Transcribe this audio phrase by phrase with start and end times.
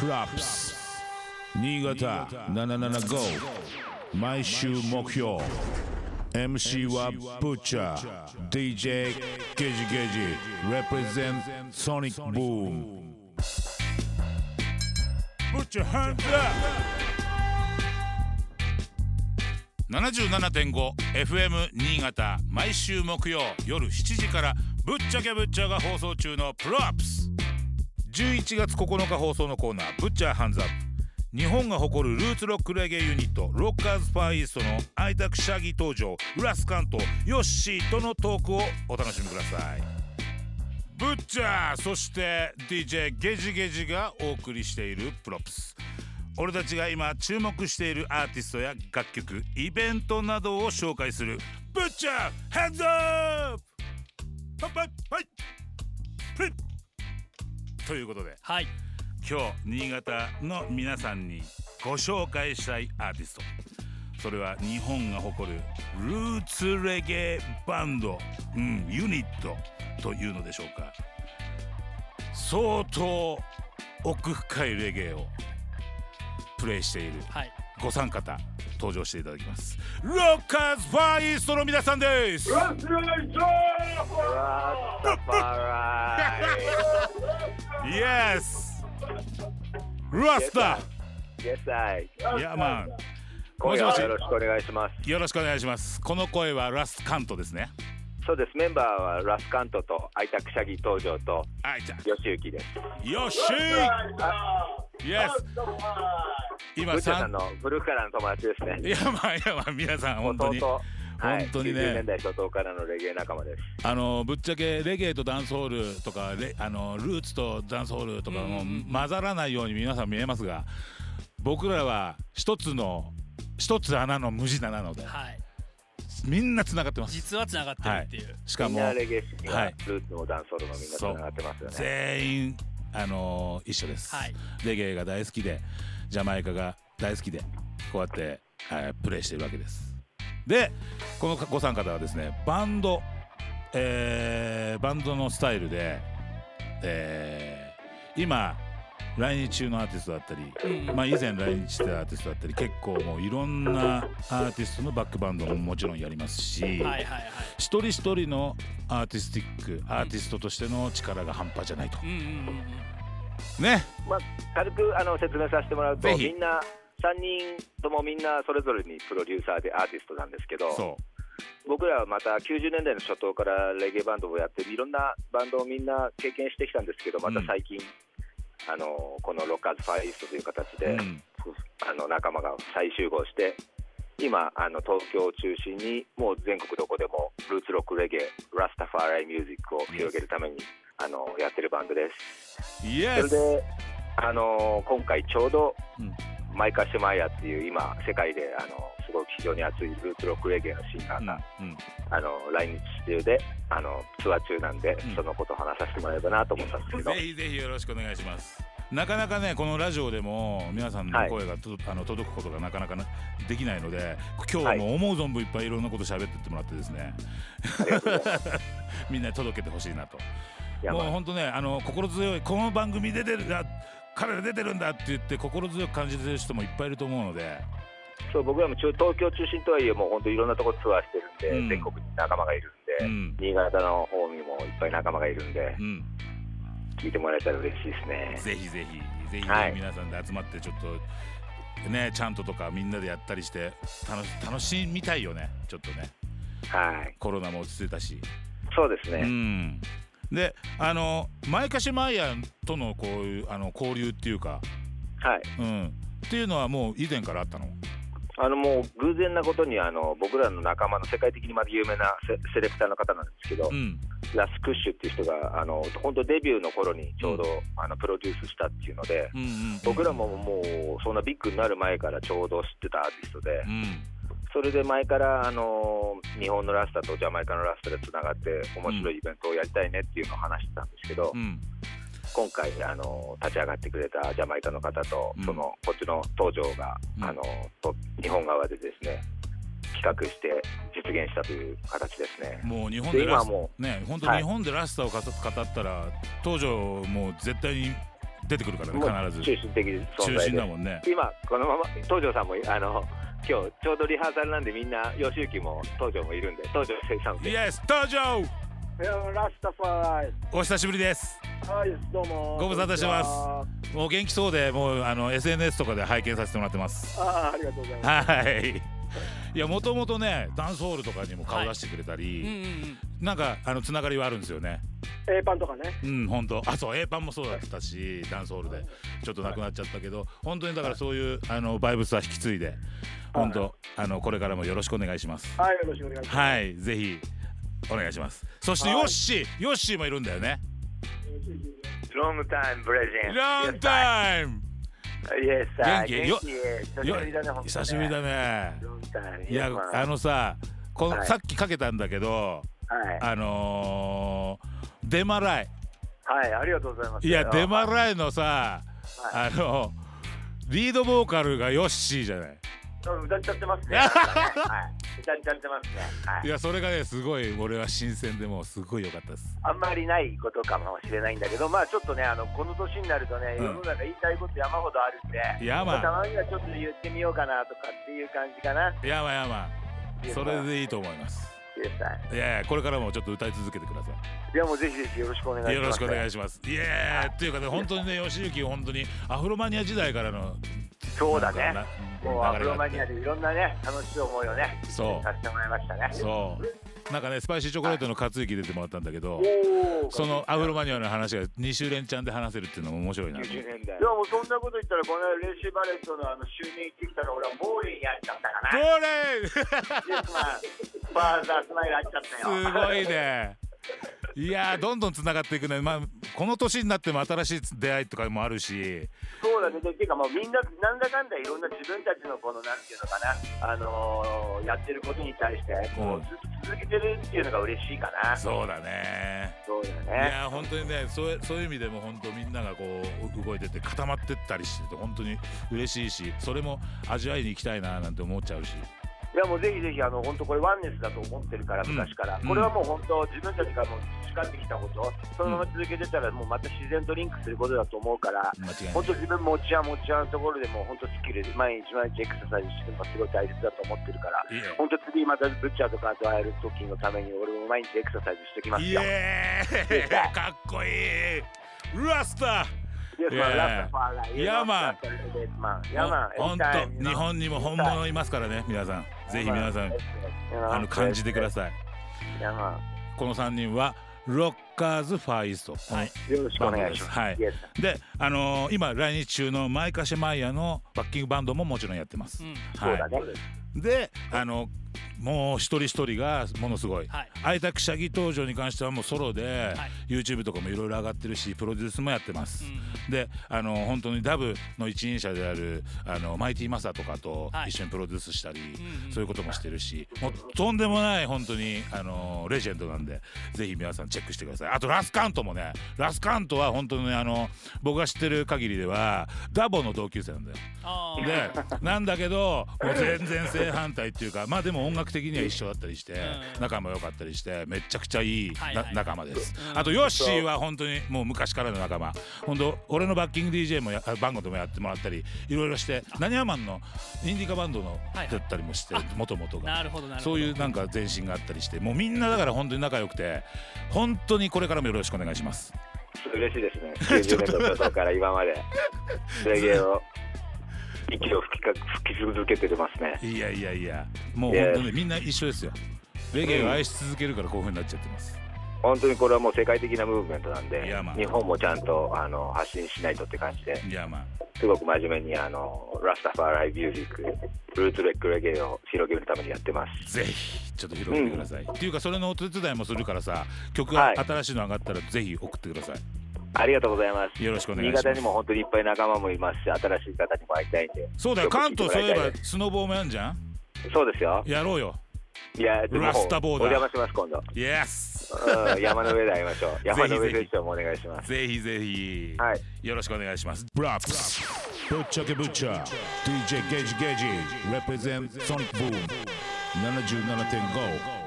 [0.00, 0.74] プラップス
[1.56, 3.40] 新潟775
[4.14, 5.38] 毎週目標
[6.32, 7.10] MC は
[7.40, 9.12] ブッチャー DJ
[9.56, 10.20] ゲジゲジ
[10.70, 11.42] represent
[11.72, 13.12] Sonic Boom.
[15.52, 16.52] ブッチャーハンズアッ
[19.88, 19.94] プ
[21.24, 24.54] 77.5FM 新潟毎週木曜夜7時から
[24.84, 27.17] ぶっちゃけぶっちゃが放送中のプロアップス
[28.18, 30.72] 11月9日放送のコーナー「ブッチャーハンズアップ」
[31.38, 39.82] 日本が誇るルーツロックレゲエユニットロッカーズファーイーストのアイタクシャギ登場ラスカントヨッシーとのトークをお楽しみください。
[40.96, 45.76] ブッチャーそして DJ ゲジゲジがお送りしているプロプス。
[46.38, 51.38] 俺たちが今注目しているアーティストや楽曲イベントなどを紹介する
[51.72, 53.67] ブッチャーハンズアップ
[57.88, 58.66] ということではい。
[59.28, 61.40] 今日新潟の皆さんに
[61.82, 63.40] ご紹介したいアーティスト。
[64.20, 65.58] それは日本が誇る
[66.06, 68.18] ルーツレゲエバンド、
[68.54, 69.56] うん、ユニット
[70.02, 70.92] というのでしょうか。
[72.34, 73.38] 相当
[74.04, 75.26] 奥深いレゲエを
[76.58, 77.50] プレイしているはい。
[77.80, 78.36] ご参加方
[78.78, 79.78] 登場していただきます。
[80.02, 82.50] ロッカーズファーイーストの皆さんです
[87.86, 88.84] イエス
[90.12, 90.78] ラスタ
[91.38, 92.10] Yes, I.
[92.38, 92.86] いやまあ
[93.60, 94.02] 今夜もしもし。
[94.02, 95.10] はよろしくお願いします。
[95.10, 96.00] よろしくお願いします。
[96.00, 97.70] この声はラスカントですね。
[98.26, 102.66] そうです、メンバーはラスカントとアイタクシャギ登場とはいじゃヨシユキです。
[102.76, 105.46] あよっしーイエス
[106.76, 108.80] 今さ三んの古くからの友達ですね。
[108.86, 110.58] いやまあいやまあ皆さん本当に。
[110.58, 110.80] 弟
[111.18, 111.80] はい、本当にね。
[111.80, 113.62] 90年代初頭からのレゲエ仲間です。
[113.86, 120.64] あのぶっちゃけレゲエとダンスホールとかレあのルーツとダンスホールとかも混ざらないように皆さん見えますが
[121.40, 123.12] 僕らは一つの
[123.58, 125.40] 一つ穴の無地なのではい。
[126.24, 127.14] みんなつながってます。
[127.14, 129.74] 実はつながってるっていう、しかもみんなレゲエ史にははい。
[129.86, 131.76] ルーツのダンスホールもみんなつながってますよね。
[131.76, 132.56] 全員
[132.92, 134.34] あの一緒です、はい。
[134.64, 135.60] レゲエが大好きで
[136.08, 137.40] ジャマイカが大好きで
[137.92, 138.40] こうやって、
[138.72, 139.87] えープレイしてるわけです
[140.48, 140.72] で
[141.20, 143.02] このご参加方はですねバンド、
[143.74, 146.00] えーバンドのスタイルで、
[146.82, 147.68] えー
[148.20, 148.56] 今
[149.16, 157.04] 来日中のアーティストだったり、まあ、以前来日してたアーティストだったり結構もういろんなアーティストのバックバンドももちろんやりますし、はいはいはい。
[157.58, 158.56] 一人一人の
[158.88, 161.98] アーティスティックアーティストとしての力が半端じゃないと。
[162.02, 162.22] うんうんうん
[163.58, 163.64] うん。
[163.64, 163.84] ね。
[164.08, 164.18] まあ、
[164.54, 166.60] 軽くあの説明させてもらうとみんな
[167.02, 170.96] 3人ともみんなそれぞれにプロデューサーでアーティストなんですけどそ
[171.66, 177.78] 僕らはまた90年代の初頭からレゲエバンドをやっていろんなバンドをみんな経験してきたんですけどまた最近、
[178.66, 181.22] あのこのロッカーズ・ファイーストという形う、で、うん、
[181.86, 183.54] あの仲間が再集合して
[184.18, 188.20] 今あの東京を中心にもう全国どこでもルーツロックレゲエ
[188.58, 190.56] ラスタファーライミュージックを広げるために
[190.96, 192.08] あのやってるバンドで
[192.50, 192.82] す。
[192.82, 193.62] それで
[194.16, 201.76] あの今回ちょうど、うんマイカ・シュマイヤーっていう今世界であのすごく非常に熱いルーツロックレゲエのシンガーが、うんうん。
[202.10, 205.14] あの来日中であのツアー中なんで、ん。
[205.14, 208.58] そのことを話させてもらえればなと思ったんですけど、ぜひぜひよろしくお願いします。
[208.90, 213.04] なかなかねこのラジオでも皆さんの声がと、あの届くことがなかなかな
[213.46, 214.16] できないので
[214.50, 217.14] 今日はもう思う存分いっぱいいろんなこと喋ってってもらってですね、
[217.80, 218.38] ありがとうござい。
[219.10, 220.18] みんなに届けてほしいなと。
[220.84, 223.64] もう本当ねあの心強いこの番組出てるあ
[224.18, 227.60] 彼ら出てるんだって言って心強く感じてる人もいっぱいいると思うので。
[228.32, 231.68] そう僕らも中東京中心とはいえもう本当いろんなところツアーしてるんで、うん。
[231.68, 233.36] 全国に仲間がいるんで、うん。
[233.38, 236.04] 新潟の方にもいっぱい仲間がいるんでうん。
[236.98, 238.36] 聞いてもらえたら嬉しいですね。
[238.36, 239.72] ぜひぜひぜひ、ねはい。
[239.72, 243.72] 皆さんで集まってちょっとねちゃんととかみんなでやったりして
[244.10, 246.10] 楽し楽しみたいよねちょっとね。
[246.66, 248.20] はい、コロナも落ち着いたし、
[248.74, 249.22] そうですね。
[249.22, 249.80] うん
[250.30, 254.60] であのマイカシマイヤーとのこういうあの交流っていうか、
[255.20, 255.42] はい。
[255.58, 255.86] うん、
[256.26, 257.66] っていうのはもう以前からあったの？
[258.40, 263.98] あのもう偶然なことにあの僕らの仲間の世界的にまず有名なセセレクターの方なんですけど、うん。
[264.34, 267.44] ラスクッシュっていう人があの本当デビューの頃にちょうど、
[267.76, 269.48] あのプロデュースしたっていうので、うんうん。
[269.84, 270.60] 僕らもも
[271.00, 273.84] うそんなビッグになる前からちょうど知ってたアーティストで、うん
[274.52, 281.60] それで前からあの日本のラスタとジャマイカのラスタでつながって面白いイベントをやりたいねっていうのを話してたんですけど、うん。
[282.34, 285.44] 今回あの立ち上がってくれたジャマイカの方と、うん。
[285.44, 287.24] そのこっちの東条が、うん。
[287.24, 287.42] あの
[287.80, 289.22] と日本側でですね
[289.94, 290.62] 企画して
[290.94, 292.60] 実現したという形ですね。
[292.64, 294.38] もう日本ででラス今もね本当はい。
[294.38, 296.04] 日本でラスタを語語ったら
[296.42, 297.90] 東條もう絶対に
[298.48, 299.44] 出てくるからね必ず。
[299.44, 300.40] 中心的存中在で。
[300.40, 301.02] 心だもんね。
[301.06, 303.04] 今このまま東條さんもあの
[303.48, 308.44] 今日ちょうどリハーサルなんでみんな吉行も東條もいるんで東條生産イエス登場い
[309.02, 311.40] やラスタファーお久しぶりです。
[311.64, 312.58] イはいどうも。
[312.60, 313.96] ご無沙汰してます。
[313.96, 317.18] もう元気そうでもうあの SNS とかで拝見させてもらってます。
[317.18, 318.30] あーありがとうございます。
[318.30, 318.82] はい。
[319.54, 323.24] いやもともとねダンスホールとかにも顔出してくれたり、うんうんうん。
[323.24, 324.80] なんかあのつながりはあるんですよね。
[325.26, 325.94] A パンとかね。
[326.04, 328.84] うん本当あそう A パンもそうだったしダンスホールで。
[329.24, 332.74] ちょっとなくなっちゃったけど本当にだからそういうあのバイブスは引き継いで
[333.38, 335.60] 本当あのこれからもよろしくお願いします。
[335.60, 336.36] はいよろしくお願いします。
[336.36, 337.20] はいぜひ
[337.90, 338.44] お願いします。
[338.60, 340.60] そしてヨッシーヨッシーもいるんだよね。
[342.14, 344.60] ロングタイムプレゼンロングタイム
[345.44, 347.60] イエス元気よ久しぶりだね。
[347.64, 348.80] 久しぶりだね。
[349.48, 350.56] いやあのさ
[350.94, 351.26] この、はい。
[351.26, 353.18] さっきかけたんだけどはい。
[353.20, 355.68] あのー、デマライ。
[356.24, 357.26] はいありがとうございます。
[357.26, 358.82] いやデマはライのさ
[359.32, 359.92] あの
[360.68, 362.58] リードボーカルがヨッシーじゃない
[363.00, 363.96] 歌っちゃってますね。
[364.02, 364.08] はい。
[365.20, 366.02] 歌っちゃってますね。
[366.26, 366.46] はい。
[366.46, 369.56] いやそれがねすごい俺は新鮮でもうすごい良かったです。
[369.62, 373.64] あんまりないことかもしれないんだけど、まあちょっとね、あのこの年になるとね、うん。
[373.66, 378.92] 世の中言いたいこと山ほどあるんで、いやまあたまにはちょっと言ってみようかなとかっていう感じかな。
[379.02, 379.68] やまやま
[380.34, 381.48] それでいいと思います。
[382.32, 384.54] いやいやこれからもちょっと歌い続けてください。
[384.54, 385.74] いやもうぜひぜひよろしくお願いします。
[385.76, 386.60] よろしくお願いしします。
[386.64, 390.56] いやーっていうかね本当にね吉行本当にアフロマニア時代からの
[391.18, 391.74] そうだね
[392.22, 396.10] もうアフロマニアでいろんなね、楽しい思いをね、そうさせてもらいましたね。
[396.12, 399.40] そうなんかねスパイシーチョコレートの活劇出てもらったんだけど
[400.10, 403.98] そのアフロマニアの話が2週連チャンで話せるっていうのも面白いなと思って90年代。
[403.98, 408.70] いやもうそんなこと言ったら、この間練習バレットのあの周年行ってきたら、俺はモーリーやっちゃったかな。
[408.76, 410.44] これイエスマン、
[411.08, 412.66] ファーザースマイルあっちゃったよ。
[412.66, 413.67] すごいね
[414.38, 415.80] いやーどんどんつながっていくね。
[415.80, 416.00] まあ
[416.36, 419.08] この年になっても新しい出会いとかもあるし。
[419.42, 426.20] そうだね、でていうか、もうみんな、なんだかんだいろんな自分たちのこの、なんていうのかな、あのーやってることに対して、こう、うん。
[426.20, 426.30] ずっ
[426.62, 428.36] と続けてるっていうのが嬉しいかな。
[428.36, 429.56] そうだね。
[429.66, 430.30] そうだいね。
[430.30, 435.36] やー本当にねそうそういう意味でも本当みんながこう動いてて固まってったりしてて本当に
[435.70, 438.70] 嬉しいしそれも味わいに行きたいななんて思っちゃうし。
[438.70, 438.97] い
[439.38, 442.38] や、もうぜひぜひ、あの、本当これワンネスだと思ってるから、うん昔から。
[442.42, 444.00] うんこれはもう本当、自分たちがもう
[444.34, 454.44] 培ってきたこと、そのまま続けてたら、もうまた自然とリンクすることだと思うから、間違いない本当自分持ち屋持ち屋のところでも、本当スキルで、毎日毎日エクササイズしてるのがすごい大切だと思ってるから、
[454.76, 459.02] 本当次またブッチャーとかと会える時のために、俺も毎日エクササイズしてきますイよ。
[460.34, 460.88] かっこい
[461.38, 461.42] い。
[461.94, 462.66] ラスタ
[463.18, 463.88] Yes, Yeah.
[465.92, 467.08] Yeah, Anytime, you know.
[467.10, 469.92] 日本にも本物いますからね皆さんぜひ皆さん
[470.70, 472.42] あの感じてくださいい。
[472.42, 472.76] Yeah, man.
[473.16, 473.94] この3人は
[474.26, 477.18] ロッカーズファイストはいよろしくお願いします。
[477.18, 477.52] はい.で
[478.18, 483.20] あのー今来日中のマイカシェマイヤのバッキングバンドももちろんやってます、うんそうだね。
[483.74, 484.68] であの
[485.20, 487.08] もう一人一人がものすごい。
[487.08, 487.28] はい。
[487.42, 489.90] 開拓者技登場に関してはもうソロで、はい。
[490.08, 492.78] YouTube とかもいろいろ上がってるしプロデュースもやってます、うん
[493.10, 497.70] であの本当にダブの一人者であるあのマイティマサとかとはい。
[497.70, 499.12] 一緒にプロデュースしたり、うんうん。
[499.12, 503.20] そういうこともしてるしもうとんでもない本当にあのレジェンドなんで
[503.54, 504.70] ぜひ皆さんチェックしてください。
[504.70, 507.48] あとラスカントもねラスカントは本当にあの
[507.82, 510.56] 僕が知ってる限りではダボの同級生なんだよ。
[511.24, 511.50] で
[511.82, 516.16] なんだけどもう全然正反対っていうかまあでも音楽的には一緒だったりしてう
[516.58, 516.60] ん。
[516.60, 518.52] 仲も良かったりしてめちゃくちゃいい
[518.94, 519.54] 仲間です。
[519.72, 519.78] うん。
[519.78, 522.12] あとヨッシーは本当にもう昔からの仲間。
[522.46, 526.80] 本当俺のバッキング DJ もやバンゴでもやってもらったりいろいろしてなにわマンの
[527.24, 529.02] インディカバンドのだったりもしてあ。
[529.16, 529.84] もともとが
[530.20, 533.42] そういうなんか前身があったりしてもうみんなだから本当に仲良くて
[533.90, 535.72] 本当にこれからもよろしくお願いします。
[536.34, 536.94] 嬉しいですね。
[537.20, 538.54] 90年のことから今まで
[541.10, 541.72] 息を吹きか
[542.02, 543.18] 吹き続けてますね。
[543.22, 545.72] いやいやいやもう本当にみんな一緒ですよ。
[546.34, 548.38] レゲエを愛し続けるからこういう風になっちゃってます。
[548.82, 554.44] 本当にこれはもう世界的なムーブメントなんいでやまあ、日本もちゃんとあの発信しないとって感じで、いやまあ。
[554.56, 557.22] すごく真面目にあのラスタファーライミュージック、
[557.76, 560.14] ルーツレックレゲエを広げるためにやってます。
[560.14, 564.16] ぜひちょっと広げてください、っていうかそれのお手伝いもするからさ曲がはい。
[564.16, 565.96] 新しいの上がったらぜひ送ってください、
[566.54, 567.42] ありがとうございます。
[567.42, 568.04] よろしくお願いし新ます。
[568.04, 571.08] 潟にも本当にいっぱい仲間もいますし、新しい方にも会いたいんで。
[571.16, 571.50] そうだよ。
[571.50, 573.36] 関東そういえばスノボーもやんじゃん？
[573.92, 574.42] そうですよ。
[574.46, 574.94] やろうよ。
[575.56, 576.68] いや、ラスタボーダー。
[576.68, 577.42] お邪魔します、今度。
[577.54, 578.34] イエス
[578.74, 579.78] うん、山の上で会いましょう。
[579.86, 581.28] 山の上で一緒もお願いします。
[581.28, 582.86] ぜひぜひ、はい。
[582.86, 583.64] よろしくお願いします。
[583.74, 584.42] ブラップス
[584.92, 585.72] ぶっちゃけぶっちゃ。
[586.24, 587.24] DJ ゲージゲージ。
[587.70, 588.92] Represent Sonic Boom
[589.76, 591.17] 77.5